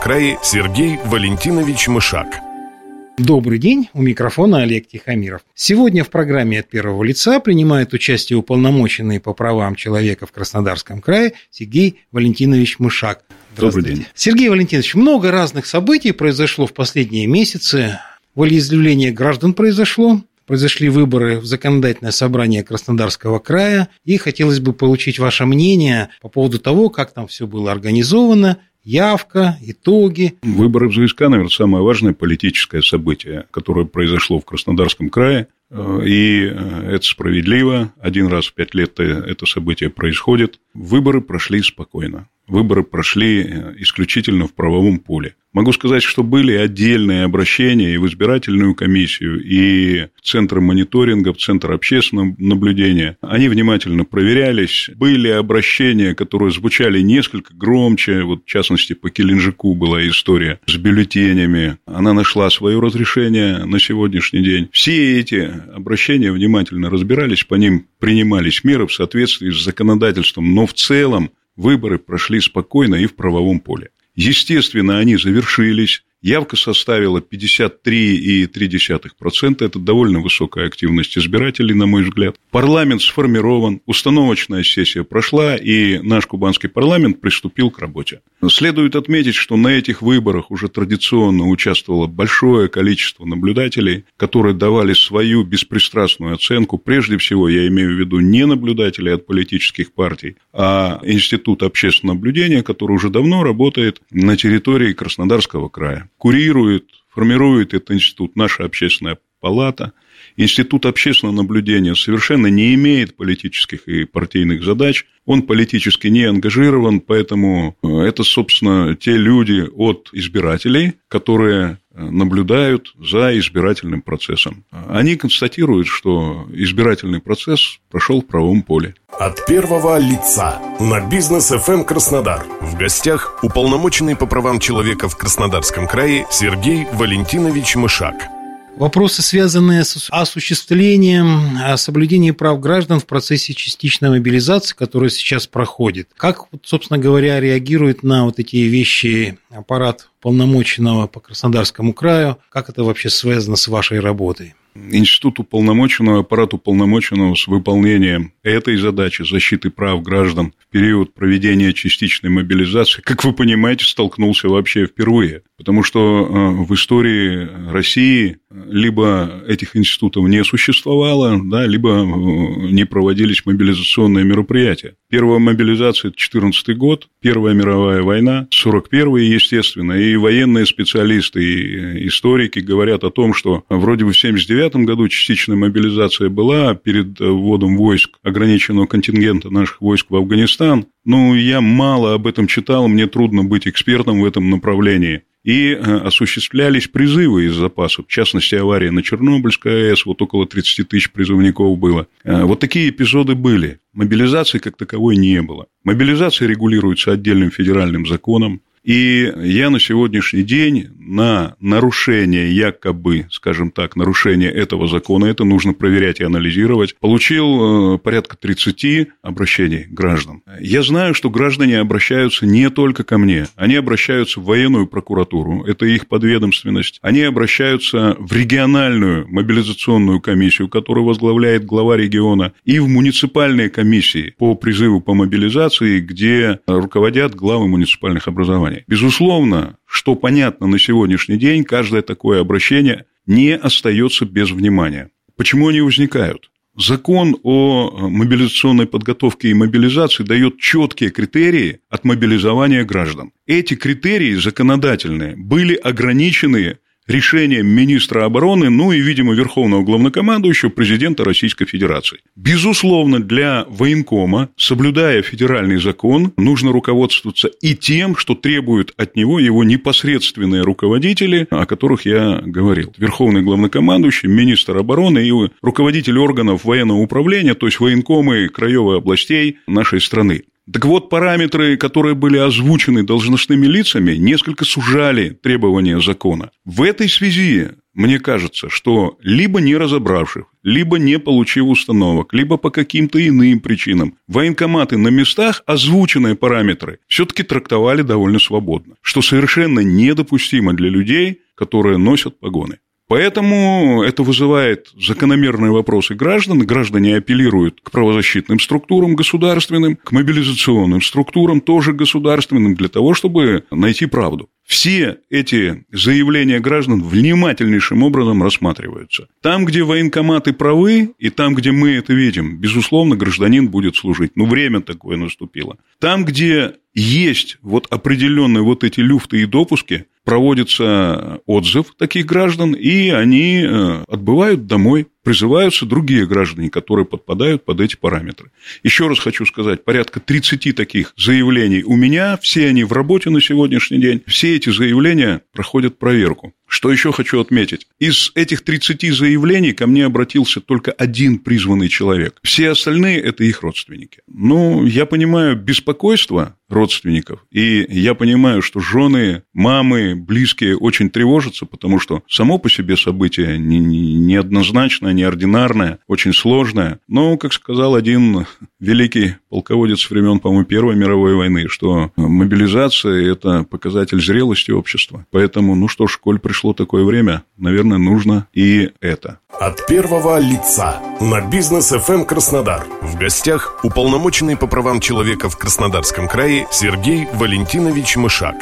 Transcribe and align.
крае 0.00 0.38
Сергей 0.42 0.98
Валентинович 1.04 1.88
Мышак. 1.88 2.26
Добрый 3.18 3.58
день, 3.58 3.90
у 3.92 4.00
микрофона 4.00 4.62
Олег 4.62 4.88
Тихомиров. 4.88 5.42
Сегодня 5.54 6.04
в 6.04 6.08
программе 6.08 6.60
«От 6.60 6.70
первого 6.70 7.04
лица» 7.04 7.38
принимает 7.38 7.92
участие 7.92 8.38
уполномоченный 8.38 9.20
по 9.20 9.34
правам 9.34 9.76
человека 9.76 10.26
в 10.26 10.32
Краснодарском 10.32 11.02
крае 11.02 11.34
Сергей 11.50 12.00
Валентинович 12.12 12.78
Мышак. 12.78 13.24
Добрый 13.58 13.84
день. 13.84 14.06
Сергей 14.14 14.48
Валентинович, 14.48 14.94
много 14.94 15.30
разных 15.30 15.66
событий 15.66 16.12
произошло 16.12 16.66
в 16.66 16.72
последние 16.72 17.26
месяцы. 17.26 17.98
Волеизъявление 18.34 19.10
граждан 19.10 19.52
произошло, 19.52 20.22
произошли 20.46 20.88
выборы 20.88 21.40
в 21.40 21.44
законодательное 21.44 22.12
собрание 22.12 22.64
Краснодарского 22.64 23.38
края, 23.38 23.88
и 24.06 24.16
хотелось 24.16 24.60
бы 24.60 24.72
получить 24.72 25.18
ваше 25.18 25.44
мнение 25.44 26.08
по 26.22 26.30
поводу 26.30 26.58
того, 26.58 26.88
как 26.88 27.12
там 27.12 27.28
все 27.28 27.46
было 27.46 27.70
организовано, 27.70 28.56
явка, 28.84 29.56
итоги. 29.62 30.38
Выборы 30.42 30.88
в 30.88 30.92
ЗСК, 30.92 31.20
наверное, 31.22 31.48
самое 31.48 31.84
важное 31.84 32.12
политическое 32.12 32.82
событие, 32.82 33.46
которое 33.50 33.86
произошло 33.86 34.40
в 34.40 34.44
Краснодарском 34.44 35.10
крае. 35.10 35.48
И 35.72 36.52
это 36.88 37.02
справедливо. 37.02 37.92
Один 38.00 38.26
раз 38.26 38.46
в 38.46 38.54
пять 38.54 38.74
лет 38.74 38.98
это 38.98 39.46
событие 39.46 39.88
происходит. 39.88 40.58
Выборы 40.74 41.20
прошли 41.20 41.62
спокойно. 41.62 42.28
Выборы 42.50 42.82
прошли 42.82 43.42
исключительно 43.78 44.48
в 44.48 44.54
правовом 44.54 44.98
поле. 44.98 45.36
Могу 45.52 45.72
сказать, 45.72 46.04
что 46.04 46.22
были 46.22 46.52
отдельные 46.52 47.24
обращения 47.24 47.94
и 47.94 47.96
в 47.96 48.06
избирательную 48.06 48.74
комиссию, 48.76 49.42
и 49.42 50.06
в 50.16 50.20
Центр 50.22 50.60
мониторинга, 50.60 51.32
в 51.32 51.38
Центр 51.38 51.72
общественного 51.72 52.36
наблюдения. 52.38 53.16
Они 53.20 53.48
внимательно 53.48 54.04
проверялись. 54.04 54.90
Были 54.94 55.28
обращения, 55.28 56.14
которые 56.14 56.52
звучали 56.52 57.00
несколько 57.00 57.52
громче. 57.54 58.22
Вот, 58.22 58.42
в 58.44 58.48
частности, 58.48 58.92
по 58.92 59.10
Келенджику 59.10 59.74
была 59.74 60.06
история 60.08 60.60
с 60.66 60.76
бюллетенями. 60.76 61.78
Она 61.86 62.12
нашла 62.12 62.48
свое 62.50 62.78
разрешение 62.78 63.64
на 63.64 63.80
сегодняшний 63.80 64.42
день. 64.42 64.68
Все 64.72 65.18
эти 65.18 65.50
обращения 65.74 66.30
внимательно 66.30 66.90
разбирались, 66.90 67.42
по 67.42 67.56
ним 67.56 67.86
принимались 67.98 68.62
меры 68.62 68.86
в 68.86 68.92
соответствии 68.92 69.50
с 69.50 69.64
законодательством. 69.64 70.54
Но 70.54 70.66
в 70.66 70.74
целом 70.74 71.30
выборы 71.60 71.98
прошли 71.98 72.40
спокойно 72.40 72.94
и 72.94 73.06
в 73.06 73.14
правовом 73.14 73.60
поле. 73.60 73.90
Естественно, 74.14 74.98
они 74.98 75.16
завершились. 75.16 76.02
Явка 76.22 76.56
составила 76.56 77.20
53,3%. 77.20 79.64
Это 79.64 79.78
довольно 79.78 80.20
высокая 80.20 80.66
активность 80.66 81.16
избирателей, 81.16 81.72
на 81.72 81.86
мой 81.86 82.02
взгляд. 82.02 82.36
Парламент 82.50 83.00
сформирован, 83.00 83.80
установочная 83.86 84.62
сессия 84.62 85.02
прошла, 85.02 85.56
и 85.56 85.98
наш 86.00 86.26
кубанский 86.26 86.68
парламент 86.68 87.22
приступил 87.22 87.70
к 87.70 87.78
работе. 87.78 88.20
Следует 88.50 88.96
отметить, 88.96 89.34
что 89.34 89.56
на 89.56 89.68
этих 89.68 90.02
выборах 90.02 90.50
уже 90.50 90.68
традиционно 90.68 91.48
участвовало 91.48 92.06
большое 92.06 92.68
количество 92.68 93.24
наблюдателей, 93.24 94.04
которые 94.18 94.54
давали 94.54 94.92
свою 94.92 95.42
беспристрастную 95.42 96.34
оценку. 96.34 96.76
Прежде 96.76 97.16
всего, 97.16 97.48
я 97.48 97.66
имею 97.68 97.96
в 97.96 97.98
виду 97.98 98.20
не 98.20 98.44
наблюдателей 98.44 99.14
от 99.14 99.24
политических 99.24 99.94
партий, 99.94 100.36
а 100.52 101.00
Институт 101.02 101.62
общественного 101.62 102.16
наблюдения, 102.16 102.62
который 102.62 102.92
уже 102.92 103.08
давно 103.08 103.42
работает 103.42 104.02
на 104.10 104.36
территории 104.36 104.92
Краснодарского 104.92 105.70
края 105.70 106.09
курирует, 106.18 106.90
формирует 107.08 107.74
этот 107.74 107.92
институт 107.92 108.36
наша 108.36 108.64
общественная 108.64 109.18
палата. 109.40 109.92
Институт 110.36 110.86
общественного 110.86 111.36
наблюдения 111.36 111.94
совершенно 111.94 112.46
не 112.46 112.74
имеет 112.74 113.16
политических 113.16 113.88
и 113.88 114.04
партийных 114.04 114.64
задач, 114.64 115.04
он 115.26 115.42
политически 115.42 116.08
не 116.08 116.24
ангажирован, 116.24 117.00
поэтому 117.00 117.76
э, 117.82 117.88
это, 118.00 118.24
собственно, 118.24 118.96
те 118.96 119.12
люди 119.12 119.64
от 119.76 120.08
избирателей, 120.12 120.94
которые 121.08 121.78
э, 121.94 122.02
наблюдают 122.02 122.94
за 122.98 123.38
избирательным 123.38 124.02
процессом. 124.02 124.64
Они 124.88 125.16
констатируют, 125.16 125.86
что 125.86 126.48
избирательный 126.52 127.20
процесс 127.20 127.78
прошел 127.90 128.22
в 128.22 128.26
правом 128.26 128.62
поле. 128.62 128.94
От 129.20 129.46
первого 129.46 129.98
лица 129.98 130.60
на 130.80 131.06
бизнес 131.08 131.52
FM 131.52 131.84
Краснодар. 131.84 132.44
В 132.60 132.76
гостях 132.76 133.38
уполномоченный 133.44 134.16
по 134.16 134.26
правам 134.26 134.58
человека 134.58 135.08
в 135.08 135.16
Краснодарском 135.16 135.86
крае 135.86 136.26
Сергей 136.30 136.86
Валентинович 136.92 137.76
Мышак. 137.76 138.39
Вопросы, 138.76 139.20
связанные 139.20 139.84
с 139.84 140.08
осуществлением 140.10 141.58
соблюдения 141.76 142.32
прав 142.32 142.58
граждан 142.60 142.98
в 142.98 143.04
процессе 143.04 143.52
частичной 143.52 144.08
мобилизации, 144.08 144.74
которая 144.74 145.10
сейчас 145.10 145.46
проходит. 145.46 146.08
Как, 146.16 146.44
собственно 146.62 146.98
говоря, 146.98 147.40
реагирует 147.40 148.02
на 148.02 148.24
вот 148.24 148.38
эти 148.38 148.56
вещи 148.56 149.38
аппарат 149.50 150.08
полномоченного 150.22 151.08
по 151.08 151.20
Краснодарскому 151.20 151.92
краю? 151.92 152.38
Как 152.48 152.70
это 152.70 152.82
вообще 152.82 153.10
связано 153.10 153.56
с 153.56 153.68
вашей 153.68 154.00
работой? 154.00 154.54
Институт 154.74 155.40
уполномоченного, 155.40 156.20
аппарат 156.20 156.54
уполномоченного 156.54 157.34
с 157.34 157.46
выполнением 157.46 158.32
этой 158.42 158.76
задачи 158.76 159.22
защиты 159.22 159.70
прав 159.70 160.02
граждан 160.02 160.52
в 160.58 160.70
период 160.70 161.12
проведения 161.12 161.72
частичной 161.72 162.30
мобилизации, 162.30 163.02
как 163.02 163.24
вы 163.24 163.32
понимаете, 163.32 163.84
столкнулся 163.84 164.48
вообще 164.48 164.86
впервые. 164.86 165.42
Потому 165.56 165.82
что 165.82 166.00
э, 166.00 166.64
в 166.64 166.72
истории 166.74 167.48
России 167.70 168.38
либо 168.50 169.42
этих 169.46 169.76
институтов 169.76 170.26
не 170.26 170.42
существовало, 170.44 171.40
да, 171.42 171.66
либо 171.66 171.90
э, 171.90 172.70
не 172.70 172.84
проводились 172.84 173.44
мобилизационные 173.44 174.24
мероприятия. 174.24 174.94
Первая 175.08 175.38
мобилизация– 175.38 176.08
это 176.10 176.16
14 176.16 176.76
год, 176.76 177.08
Первая 177.20 177.54
мировая 177.54 178.02
война, 178.02 178.48
41-й, 178.50 179.26
естественно, 179.26 179.92
и 179.92 180.16
военные 180.16 180.66
специалисты, 180.66 181.42
и 181.42 181.76
э, 181.76 182.06
историки 182.06 182.58
говорят 182.60 183.04
о 183.04 183.10
том, 183.10 183.34
что 183.34 183.64
вроде 183.68 184.04
бы 184.04 184.12
в 184.12 184.18
79 184.18 184.59
году 184.68 185.08
частичная 185.08 185.56
мобилизация 185.56 186.28
была 186.28 186.74
перед 186.74 187.18
вводом 187.18 187.76
войск 187.76 188.18
ограниченного 188.22 188.86
контингента 188.86 189.50
наших 189.50 189.80
войск 189.80 190.06
в 190.10 190.16
Афганистан. 190.16 190.86
Ну, 191.04 191.34
я 191.34 191.60
мало 191.60 192.14
об 192.14 192.26
этом 192.26 192.46
читал, 192.46 192.88
мне 192.88 193.06
трудно 193.06 193.44
быть 193.44 193.66
экспертом 193.66 194.20
в 194.20 194.24
этом 194.24 194.50
направлении 194.50 195.22
и 195.44 195.70
э, 195.70 195.76
осуществлялись 195.76 196.88
призывы 196.88 197.46
из 197.46 197.54
запасов. 197.54 198.06
В 198.06 198.10
частности, 198.10 198.54
авария 198.56 198.90
на 198.90 199.02
Чернобыльской 199.02 199.90
АЭС, 199.90 200.04
вот 200.04 200.20
около 200.20 200.46
30 200.46 200.88
тысяч 200.88 201.10
призывников 201.10 201.78
было. 201.78 202.06
Э, 202.24 202.44
вот 202.44 202.60
такие 202.60 202.90
эпизоды 202.90 203.34
были. 203.34 203.80
Мобилизации 203.94 204.58
как 204.58 204.76
таковой 204.76 205.16
не 205.16 205.40
было. 205.40 205.66
Мобилизация 205.84 206.46
регулируется 206.46 207.12
отдельным 207.12 207.50
федеральным 207.50 208.06
законом. 208.06 208.60
И 208.82 209.30
я 209.42 209.68
на 209.68 209.78
сегодняшний 209.78 210.42
день 210.42 210.88
на 211.10 211.56
нарушение, 211.60 212.54
якобы, 212.54 213.26
скажем 213.30 213.72
так, 213.72 213.96
нарушение 213.96 214.50
этого 214.50 214.86
закона, 214.86 215.26
это 215.26 215.44
нужно 215.44 215.74
проверять 215.74 216.20
и 216.20 216.24
анализировать, 216.24 216.94
получил 217.00 217.94
э, 217.94 217.98
порядка 217.98 218.36
30 218.36 219.08
обращений 219.20 219.86
граждан. 219.90 220.42
Я 220.60 220.82
знаю, 220.82 221.14
что 221.14 221.28
граждане 221.28 221.80
обращаются 221.80 222.46
не 222.46 222.70
только 222.70 223.02
ко 223.02 223.18
мне, 223.18 223.48
они 223.56 223.74
обращаются 223.74 224.40
в 224.40 224.44
военную 224.44 224.86
прокуратуру, 224.86 225.64
это 225.64 225.84
их 225.84 226.06
подведомственность, 226.06 227.00
они 227.02 227.22
обращаются 227.22 228.16
в 228.18 228.32
региональную 228.32 229.26
мобилизационную 229.28 230.20
комиссию, 230.20 230.68
которую 230.68 231.04
возглавляет 231.04 231.64
глава 231.64 231.96
региона, 231.96 232.52
и 232.64 232.78
в 232.78 232.88
муниципальные 232.88 233.68
комиссии 233.68 234.34
по 234.38 234.54
призыву 234.54 235.00
по 235.00 235.14
мобилизации, 235.14 235.98
где 235.98 236.60
руководят 236.68 237.34
главы 237.34 237.66
муниципальных 237.66 238.28
образований. 238.28 238.84
Безусловно, 238.86 239.76
что 239.90 240.14
понятно 240.14 240.68
на 240.68 240.78
сегодняшний 240.78 241.36
день, 241.36 241.64
каждое 241.64 242.02
такое 242.02 242.40
обращение 242.40 243.06
не 243.26 243.56
остается 243.56 244.24
без 244.24 244.50
внимания. 244.52 245.10
Почему 245.36 245.68
они 245.68 245.80
возникают? 245.80 246.50
Закон 246.76 247.36
о 247.42 248.08
мобилизационной 248.08 248.86
подготовке 248.86 249.48
и 249.48 249.54
мобилизации 249.54 250.22
дает 250.22 250.60
четкие 250.60 251.10
критерии 251.10 251.80
от 251.90 252.04
мобилизования 252.04 252.84
граждан. 252.84 253.32
Эти 253.46 253.74
критерии 253.74 254.34
законодательные 254.34 255.34
были 255.36 255.74
ограничены 255.74 256.78
решением 257.10 257.66
министра 257.66 258.24
обороны, 258.24 258.70
ну 258.70 258.92
и, 258.92 259.00
видимо, 259.00 259.34
верховного 259.34 259.82
главнокомандующего 259.82 260.70
президента 260.70 261.24
Российской 261.24 261.66
Федерации. 261.66 262.20
Безусловно, 262.36 263.20
для 263.20 263.64
военкома, 263.68 264.48
соблюдая 264.56 265.22
федеральный 265.22 265.80
закон, 265.80 266.32
нужно 266.36 266.72
руководствоваться 266.72 267.48
и 267.60 267.74
тем, 267.74 268.16
что 268.16 268.34
требуют 268.34 268.94
от 268.96 269.16
него 269.16 269.40
его 269.40 269.64
непосредственные 269.64 270.62
руководители, 270.62 271.46
о 271.50 271.66
которых 271.66 272.06
я 272.06 272.40
говорил. 272.44 272.92
Верховный 272.96 273.42
главнокомандующий, 273.42 274.28
министр 274.28 274.78
обороны 274.78 275.26
и 275.26 275.32
руководитель 275.62 276.18
органов 276.18 276.64
военного 276.64 276.98
управления, 276.98 277.54
то 277.54 277.66
есть 277.66 277.80
военкомы 277.80 278.48
краевых 278.48 278.98
областей 278.98 279.58
нашей 279.66 280.00
страны. 280.00 280.44
Так 280.72 280.84
вот, 280.84 281.08
параметры, 281.08 281.76
которые 281.76 282.14
были 282.14 282.36
озвучены 282.36 283.02
должностными 283.02 283.66
лицами, 283.66 284.14
несколько 284.14 284.64
сужали 284.64 285.30
требования 285.30 286.00
закона. 286.00 286.50
В 286.64 286.82
этой 286.82 287.08
связи 287.08 287.70
мне 287.92 288.20
кажется, 288.20 288.68
что 288.68 289.18
либо 289.20 289.60
не 289.60 289.76
разобравших, 289.76 290.44
либо 290.62 290.98
не 290.98 291.18
получив 291.18 291.64
установок, 291.64 292.32
либо 292.32 292.56
по 292.56 292.70
каким-то 292.70 293.26
иным 293.26 293.60
причинам, 293.60 294.14
военкоматы 294.28 294.96
на 294.96 295.08
местах 295.08 295.62
озвученные 295.66 296.36
параметры 296.36 297.00
все-таки 297.08 297.42
трактовали 297.42 298.02
довольно 298.02 298.38
свободно, 298.38 298.94
что 299.00 299.22
совершенно 299.22 299.80
недопустимо 299.80 300.72
для 300.72 300.88
людей, 300.88 301.40
которые 301.56 301.98
носят 301.98 302.38
погоны. 302.38 302.78
Поэтому 303.10 304.04
это 304.04 304.22
вызывает 304.22 304.92
закономерные 304.96 305.72
вопросы 305.72 306.14
граждан. 306.14 306.60
Граждане 306.60 307.16
апеллируют 307.16 307.80
к 307.82 307.90
правозащитным 307.90 308.60
структурам 308.60 309.16
государственным, 309.16 309.96
к 309.96 310.12
мобилизационным 310.12 311.02
структурам 311.02 311.60
тоже 311.60 311.92
государственным 311.92 312.76
для 312.76 312.88
того, 312.88 313.12
чтобы 313.14 313.64
найти 313.72 314.06
правду. 314.06 314.48
Все 314.64 315.16
эти 315.28 315.84
заявления 315.90 316.60
граждан 316.60 317.02
внимательнейшим 317.02 318.04
образом 318.04 318.44
рассматриваются. 318.44 319.26
Там, 319.42 319.64
где 319.64 319.82
военкоматы 319.82 320.52
правы, 320.52 321.10
и 321.18 321.30
там, 321.30 321.56
где 321.56 321.72
мы 321.72 321.90
это 321.90 322.12
видим, 322.12 322.58
безусловно, 322.58 323.16
гражданин 323.16 323.66
будет 323.66 323.96
служить. 323.96 324.36
Ну, 324.36 324.46
время 324.46 324.82
такое 324.82 325.16
наступило. 325.16 325.78
Там, 325.98 326.24
где 326.24 326.74
есть 326.94 327.58
вот 327.62 327.88
определенные 327.90 328.62
вот 328.62 328.84
эти 328.84 329.00
люфты 329.00 329.42
и 329.42 329.46
допуски, 329.46 330.06
проводится 330.24 331.40
отзыв 331.46 331.94
таких 331.96 332.26
граждан, 332.26 332.72
и 332.72 333.08
они 333.10 333.62
э, 333.62 334.04
отбывают 334.08 334.66
домой 334.66 335.08
призываются 335.22 335.86
другие 335.86 336.26
граждане, 336.26 336.70
которые 336.70 337.06
подпадают 337.06 337.64
под 337.64 337.80
эти 337.80 337.96
параметры. 337.96 338.50
Еще 338.82 339.08
раз 339.08 339.18
хочу 339.18 339.46
сказать, 339.46 339.84
порядка 339.84 340.20
30 340.20 340.74
таких 340.74 341.12
заявлений 341.16 341.82
у 341.82 341.96
меня, 341.96 342.38
все 342.38 342.68
они 342.68 342.84
в 342.84 342.92
работе 342.92 343.30
на 343.30 343.40
сегодняшний 343.40 343.98
день, 343.98 344.22
все 344.26 344.56
эти 344.56 344.70
заявления 344.70 345.42
проходят 345.52 345.98
проверку. 345.98 346.54
Что 346.70 346.92
еще 346.92 347.10
хочу 347.10 347.40
отметить? 347.40 347.88
Из 347.98 348.30
этих 348.36 348.62
30 348.62 349.12
заявлений 349.12 349.72
ко 349.72 349.88
мне 349.88 350.04
обратился 350.04 350.60
только 350.60 350.92
один 350.92 351.38
призванный 351.38 351.88
человек. 351.88 352.38
Все 352.44 352.70
остальные– 352.70 353.18
это 353.22 353.42
их 353.42 353.62
родственники. 353.62 354.20
Ну, 354.28 354.86
я 354.86 355.04
понимаю 355.04 355.56
беспокойство 355.56 356.56
родственников, 356.68 357.44
и 357.50 357.84
я 357.88 358.14
понимаю, 358.14 358.62
что 358.62 358.78
жены, 358.78 359.42
мамы, 359.52 360.14
близкие 360.14 360.76
очень 360.76 361.10
тревожатся, 361.10 361.66
потому 361.66 361.98
что 361.98 362.22
само 362.28 362.58
по 362.58 362.70
себе 362.70 362.96
событие 362.96 363.58
неоднозначное, 363.58 365.09
неординарное, 365.12 365.98
очень 366.06 366.32
сложное. 366.32 367.00
Но, 367.08 367.36
как 367.36 367.52
сказал 367.52 367.94
один 367.94 368.46
великий 368.78 369.36
полководец 369.48 370.08
времен, 370.10 370.38
по-моему, 370.38 370.64
Первой 370.64 370.96
мировой 370.96 371.34
войны, 371.34 371.68
что 371.68 372.10
мобилизация– 372.16 373.32
это 373.32 373.64
показатель 373.64 374.20
зрелости 374.20 374.70
общества. 374.70 375.26
Поэтому, 375.30 375.74
ну 375.74 375.88
что 375.88 376.06
ж, 376.06 376.18
коль 376.18 376.38
пришло 376.38 376.72
такое 376.72 377.04
время, 377.04 377.42
наверное, 377.56 377.98
нужно 377.98 378.46
и 378.52 378.90
это. 379.00 379.40
От 379.60 379.86
первого 379.86 380.38
лица 380.38 381.02
на 381.20 381.40
бизнес 381.40 381.92
FM 381.92 382.20
эм 382.20 382.24
Краснодар. 382.24 382.86
В 383.02 383.18
гостях 383.18 383.78
уполномоченный 383.82 384.56
по 384.56 384.66
правам 384.66 385.00
человека 385.00 385.50
в 385.50 385.58
Краснодарском 385.58 386.28
крае 386.28 386.66
Сергей 386.70 387.26
Валентинович 387.34 388.16
Мышак. 388.16 388.56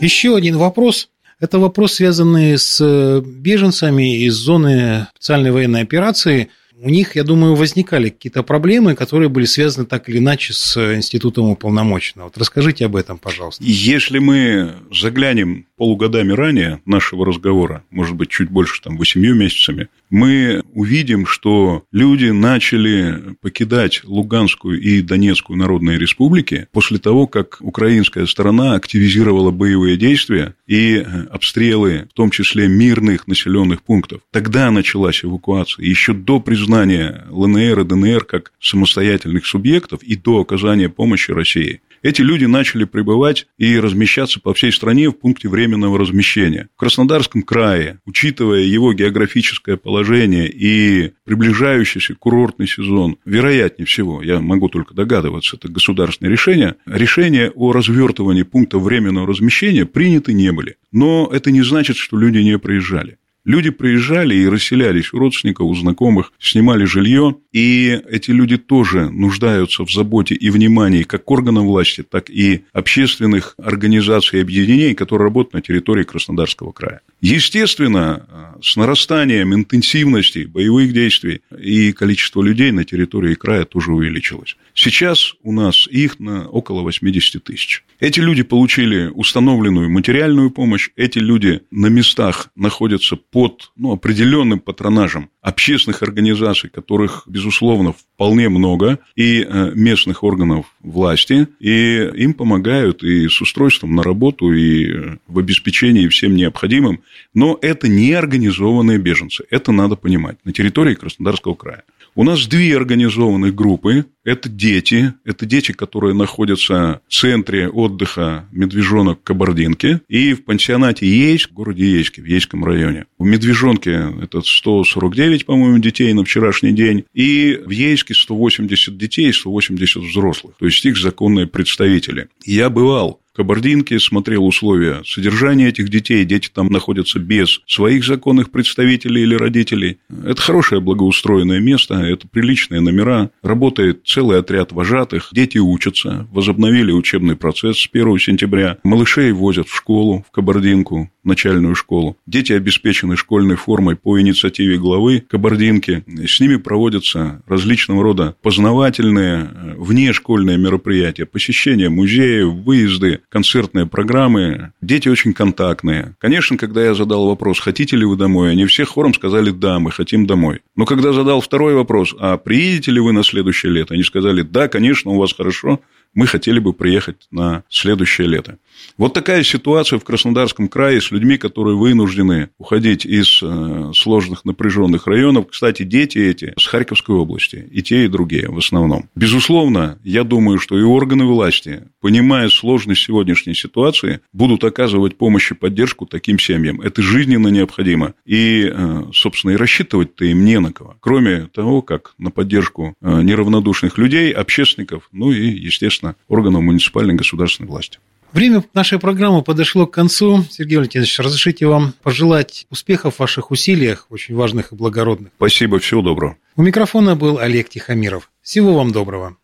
Еще 0.00 0.34
один 0.34 0.58
вопрос. 0.58 1.10
Это 1.42 1.58
вопрос, 1.58 1.94
связанный 1.94 2.56
с 2.56 3.20
беженцами 3.20 4.24
из 4.24 4.34
зоны 4.34 5.08
специальной 5.16 5.50
военной 5.50 5.82
операции– 5.82 6.48
у 6.84 6.88
них, 6.88 7.14
я 7.14 7.22
думаю, 7.22 7.54
возникали 7.54 8.08
какие-то 8.08 8.42
проблемы, 8.42 8.96
которые 8.96 9.28
были 9.28 9.44
связаны 9.44 9.86
так 9.86 10.08
или 10.08 10.18
иначе 10.18 10.52
с 10.52 10.76
институтом 10.96 11.48
уполномоченного. 11.48 12.26
Вот 12.26 12.38
расскажите 12.38 12.86
об 12.86 12.96
этом, 12.96 13.18
пожалуйста. 13.18 13.62
Если 13.64 14.18
мы 14.18 14.74
заглянем 14.90 15.66
полугодами 15.82 16.32
ранее 16.32 16.80
нашего 16.86 17.26
разговора, 17.26 17.82
может 17.90 18.14
быть, 18.14 18.28
чуть 18.30 18.48
больше, 18.48 18.80
там, 18.80 18.96
восемью 18.96 19.34
месяцами, 19.34 19.88
мы 20.10 20.62
увидим, 20.74 21.26
что 21.26 21.82
люди 21.90 22.26
начали 22.26 23.34
покидать 23.40 24.02
Луганскую 24.04 24.80
и 24.80 25.02
Донецкую 25.02 25.58
народные 25.58 25.98
республики 25.98 26.68
после 26.70 26.98
того, 26.98 27.26
как 27.26 27.56
украинская 27.58 28.26
сторона 28.26 28.74
активизировала 28.74 29.50
боевые 29.50 29.96
действия 29.96 30.54
и 30.68 31.04
обстрелы, 31.32 32.06
в 32.12 32.14
том 32.14 32.30
числе 32.30 32.68
мирных 32.68 33.26
населенных 33.26 33.82
пунктов. 33.82 34.20
Тогда 34.30 34.70
началась 34.70 35.24
эвакуация. 35.24 35.84
Еще 35.84 36.12
до 36.12 36.38
признания 36.38 37.26
ЛНР 37.28 37.80
и 37.80 37.84
ДНР 37.84 38.24
как 38.24 38.52
самостоятельных 38.60 39.46
субъектов 39.46 40.04
и 40.04 40.14
до 40.14 40.42
оказания 40.42 40.88
помощи 40.88 41.32
России 41.32 41.80
эти 42.02 42.22
люди 42.22 42.44
начали 42.44 42.84
прибывать 42.84 43.46
и 43.58 43.78
размещаться 43.78 44.40
по 44.40 44.54
всей 44.54 44.72
стране 44.72 45.08
в 45.08 45.12
пункте 45.12 45.48
временного 45.48 45.98
размещения. 45.98 46.68
В 46.74 46.80
Краснодарском 46.80 47.42
крае, 47.42 48.00
учитывая 48.04 48.60
его 48.60 48.92
географическое 48.92 49.76
положение 49.76 50.48
и 50.48 51.12
приближающийся 51.24 52.14
курортный 52.14 52.66
сезон, 52.66 53.16
вероятнее 53.24 53.86
всего, 53.86 54.22
я 54.22 54.40
могу 54.40 54.68
только 54.68 54.94
догадываться, 54.94 55.56
это 55.56 55.68
государственное 55.68 56.30
решение, 56.30 56.76
решения 56.86 57.50
о 57.54 57.72
развертывании 57.72 58.42
пункта 58.42 58.78
временного 58.78 59.26
размещения 59.26 59.86
приняты 59.86 60.32
не 60.32 60.52
были. 60.52 60.76
Но 60.90 61.30
это 61.32 61.50
не 61.50 61.62
значит, 61.62 61.96
что 61.96 62.18
люди 62.18 62.38
не 62.38 62.58
приезжали. 62.58 63.18
Люди 63.44 63.70
приезжали 63.70 64.36
и 64.36 64.46
расселялись 64.46 65.12
у 65.12 65.18
родственников, 65.18 65.66
у 65.66 65.74
знакомых, 65.74 66.32
снимали 66.38 66.84
жилье, 66.84 67.36
и 67.52 68.00
эти 68.08 68.30
люди 68.30 68.56
тоже 68.56 69.10
нуждаются 69.10 69.84
в 69.84 69.90
заботе 69.90 70.36
и 70.36 70.48
внимании 70.48 71.02
как 71.02 71.28
органов 71.28 71.64
власти, 71.64 72.04
так 72.08 72.30
и 72.30 72.64
общественных 72.72 73.54
организаций 73.58 74.38
и 74.38 74.42
объединений, 74.42 74.94
которые 74.94 75.26
работают 75.26 75.54
на 75.54 75.60
территории 75.60 76.04
Краснодарского 76.04 76.70
края. 76.70 77.00
Естественно, 77.20 78.26
с 78.62 78.76
нарастанием 78.76 79.54
интенсивности 79.54 80.44
боевых 80.44 80.92
действий 80.92 81.40
и 81.58 81.92
количество 81.92 82.42
людей 82.42 82.70
на 82.70 82.84
территории 82.84 83.34
края 83.34 83.64
тоже 83.64 83.92
увеличилось. 83.92 84.56
Сейчас 84.74 85.34
у 85.42 85.52
нас 85.52 85.88
их 85.88 86.20
на 86.20 86.48
около 86.48 86.82
80 86.82 87.42
тысяч. 87.42 87.84
Эти 87.98 88.20
люди 88.20 88.42
получили 88.42 89.10
установленную 89.12 89.90
материальную 89.90 90.50
помощь, 90.50 90.90
эти 90.96 91.18
люди 91.18 91.60
на 91.70 91.86
местах 91.86 92.50
находятся 92.56 93.16
под 93.32 93.72
ну, 93.76 93.92
определенным 93.92 94.60
патронажем 94.60 95.30
общественных 95.40 96.02
организаций, 96.02 96.68
которых, 96.68 97.24
безусловно, 97.26 97.94
вполне 97.94 98.50
много, 98.50 98.98
и 99.16 99.42
э, 99.42 99.72
местных 99.74 100.22
органов 100.22 100.66
власти, 100.80 101.48
и 101.58 102.10
им 102.14 102.34
помогают 102.34 103.02
и 103.02 103.28
с 103.28 103.40
устройством 103.40 103.96
на 103.96 104.02
работу, 104.02 104.52
и 104.52 104.86
э, 104.86 105.16
в 105.26 105.38
обеспечении 105.38 106.08
всем 106.08 106.36
необходимым. 106.36 107.00
Но 107.32 107.58
это 107.62 107.88
не 107.88 108.12
организованные 108.12 108.98
беженцы, 108.98 109.44
это 109.50 109.72
надо 109.72 109.96
понимать, 109.96 110.36
на 110.44 110.52
территории 110.52 110.94
Краснодарского 110.94 111.54
края. 111.54 111.84
У 112.14 112.24
нас 112.24 112.46
две 112.46 112.76
организованных 112.76 113.54
группы. 113.54 114.04
Это 114.24 114.48
дети. 114.48 115.14
Это 115.24 115.46
дети, 115.46 115.72
которые 115.72 116.14
находятся 116.14 117.00
в 117.08 117.12
центре 117.12 117.68
отдыха 117.68 118.46
медвежонок 118.52 119.22
Кабардинки 119.22 120.00
и 120.08 120.34
в 120.34 120.44
пансионате 120.44 121.06
Ейск, 121.06 121.50
в 121.50 121.54
городе 121.54 121.84
Ейске, 121.84 122.22
в 122.22 122.26
Ейском 122.26 122.64
районе. 122.64 123.06
В 123.18 123.24
Медвежонке 123.24 124.12
это 124.22 124.42
149, 124.42 125.46
по-моему, 125.46 125.78
детей 125.78 126.12
на 126.12 126.24
вчерашний 126.24 126.72
день. 126.72 127.04
И 127.12 127.60
в 127.64 127.70
Ейске 127.70 128.14
180 128.14 128.96
детей 128.96 129.28
и 129.28 129.32
180 129.32 130.02
взрослых. 130.02 130.54
То 130.58 130.66
есть 130.66 130.84
их 130.84 130.96
законные 130.96 131.46
представители. 131.46 132.28
Я 132.44 132.70
бывал 132.70 133.21
Кабардинке, 133.34 133.98
смотрел 133.98 134.46
условия 134.46 135.02
содержания 135.06 135.68
этих 135.68 135.88
детей. 135.88 136.24
Дети 136.24 136.50
там 136.52 136.68
находятся 136.68 137.18
без 137.18 137.60
своих 137.66 138.04
законных 138.04 138.50
представителей 138.50 139.22
или 139.22 139.34
родителей. 139.34 139.98
Это 140.24 140.40
хорошее 140.40 140.80
благоустроенное 140.80 141.60
место, 141.60 141.94
это 141.94 142.28
приличные 142.28 142.80
номера. 142.80 143.30
Работает 143.42 144.02
целый 144.04 144.38
отряд 144.38 144.72
вожатых. 144.72 145.30
Дети 145.32 145.58
учатся. 145.58 146.28
Возобновили 146.30 146.92
учебный 146.92 147.36
процесс 147.36 147.78
с 147.78 147.88
1 147.90 148.18
сентября. 148.18 148.76
Малышей 148.84 149.32
возят 149.32 149.68
в 149.68 149.74
школу, 149.74 150.24
в 150.28 150.30
Кабардинку. 150.30 151.10
Начальную 151.24 151.74
школу. 151.74 152.16
Дети 152.26 152.52
обеспечены 152.52 153.16
школьной 153.16 153.56
формой 153.56 153.96
по 153.96 154.20
инициативе 154.20 154.78
главы 154.78 155.24
Кабардинки. 155.28 156.04
С 156.26 156.40
ними 156.40 156.56
проводятся 156.56 157.42
различного 157.46 158.02
рода 158.02 158.36
познавательные, 158.42 159.50
э, 159.52 159.74
внешкольные 159.76 160.58
мероприятия, 160.58 161.26
посещение 161.26 161.88
музеев, 161.88 162.52
выезды, 162.64 163.20
концертные 163.28 163.86
программы. 163.86 164.72
Дети 164.80 165.08
очень 165.08 165.32
контактные. 165.32 166.16
Конечно, 166.18 166.56
когда 166.56 166.84
я 166.84 166.94
задал 166.94 167.26
вопрос, 167.26 167.60
хотите 167.60 167.96
ли 167.96 168.04
вы 168.04 168.16
домой, 168.16 168.50
они 168.50 168.66
все 168.66 168.84
хором 168.84 169.14
сказали, 169.14 169.50
да, 169.50 169.78
мы 169.78 169.90
хотим 169.90 170.26
домой. 170.26 170.60
Но 170.76 170.86
когда 170.86 171.12
задал 171.12 171.40
второй 171.40 171.74
вопрос, 171.74 172.14
а 172.18 172.36
приедете 172.36 172.92
ли 172.92 173.00
вы 173.00 173.12
на 173.12 173.22
следующее 173.22 173.72
лето, 173.72 173.94
они 173.94 174.02
сказали, 174.02 174.42
да, 174.42 174.68
конечно, 174.68 175.10
у 175.10 175.18
вас 175.18 175.32
хорошо, 175.34 175.80
мы 176.14 176.26
хотели 176.26 176.58
бы 176.58 176.72
приехать 176.72 177.16
на 177.30 177.64
следующее 177.68 178.28
лето. 178.28 178.58
Вот 178.98 179.14
такая 179.14 179.42
ситуация 179.42 179.98
в 179.98 180.04
Краснодарском 180.04 180.68
крае 180.68 181.00
с 181.00 181.10
людьми, 181.10 181.38
которые 181.38 181.76
вынуждены 181.76 182.50
уходить 182.58 183.06
из 183.06 183.40
э, 183.42 183.92
сложных 183.94 184.44
напряженных 184.44 185.06
районов. 185.06 185.46
Кстати, 185.50 185.82
дети 185.82 186.18
эти 186.18 186.52
с 186.58 186.66
Харьковской 186.66 187.16
области, 187.16 187.68
и 187.70 187.82
те, 187.82 188.04
и 188.04 188.08
другие 188.08 188.48
в 188.48 188.58
основном. 188.58 189.08
Безусловно, 189.14 189.98
я 190.02 190.24
думаю, 190.24 190.58
что 190.58 190.78
и 190.78 190.82
органы 190.82 191.24
власти, 191.24 191.84
понимая 192.00 192.48
сложность 192.48 193.02
сегодняшней 193.02 193.54
ситуации, 193.54 194.20
будут 194.32 194.64
оказывать 194.64 195.16
помощь 195.16 195.50
и 195.50 195.54
поддержку 195.54 196.06
таким 196.06 196.38
семьям. 196.38 196.80
Это 196.80 197.02
жизненно 197.02 197.48
необходимо. 197.48 198.14
И, 198.26 198.70
э, 198.72 199.04
собственно, 199.14 199.52
и 199.52 199.56
рассчитывать-то 199.56 200.24
им 200.24 200.44
не 200.44 200.60
на 200.60 200.72
кого. 200.72 200.96
Кроме 201.00 201.46
того, 201.46 201.82
как 201.82 202.14
на 202.18 202.30
поддержку 202.30 202.94
э, 203.00 203.22
неравнодушных 203.22 203.96
людей, 203.98 204.32
общественников, 204.32 205.08
ну 205.12 205.32
и, 205.32 205.48
естественно, 205.48 206.01
органов 206.28 206.62
муниципальной 206.62 207.14
государственной 207.14 207.68
власти. 207.68 207.98
Время 208.32 208.64
нашей 208.72 208.98
программы 208.98 209.42
подошло 209.42 209.86
к 209.86 209.92
концу. 209.92 210.44
Сергей 210.50 210.76
Валентинович, 210.76 211.18
разрешите 211.18 211.66
вам 211.66 211.92
пожелать 212.02 212.66
успехов 212.70 213.16
в 213.16 213.20
ваших 213.20 213.50
усилиях, 213.50 214.06
очень 214.08 214.34
важных 214.34 214.72
и 214.72 214.74
благородных. 214.74 215.32
Спасибо, 215.36 215.78
всего 215.78 216.00
доброго. 216.00 216.36
У 216.56 216.62
микрофона 216.62 217.14
был 217.14 217.38
Олег 217.38 217.68
Тихомиров. 217.68 218.30
Всего 218.40 218.74
вам 218.74 218.90
доброго. 218.90 219.36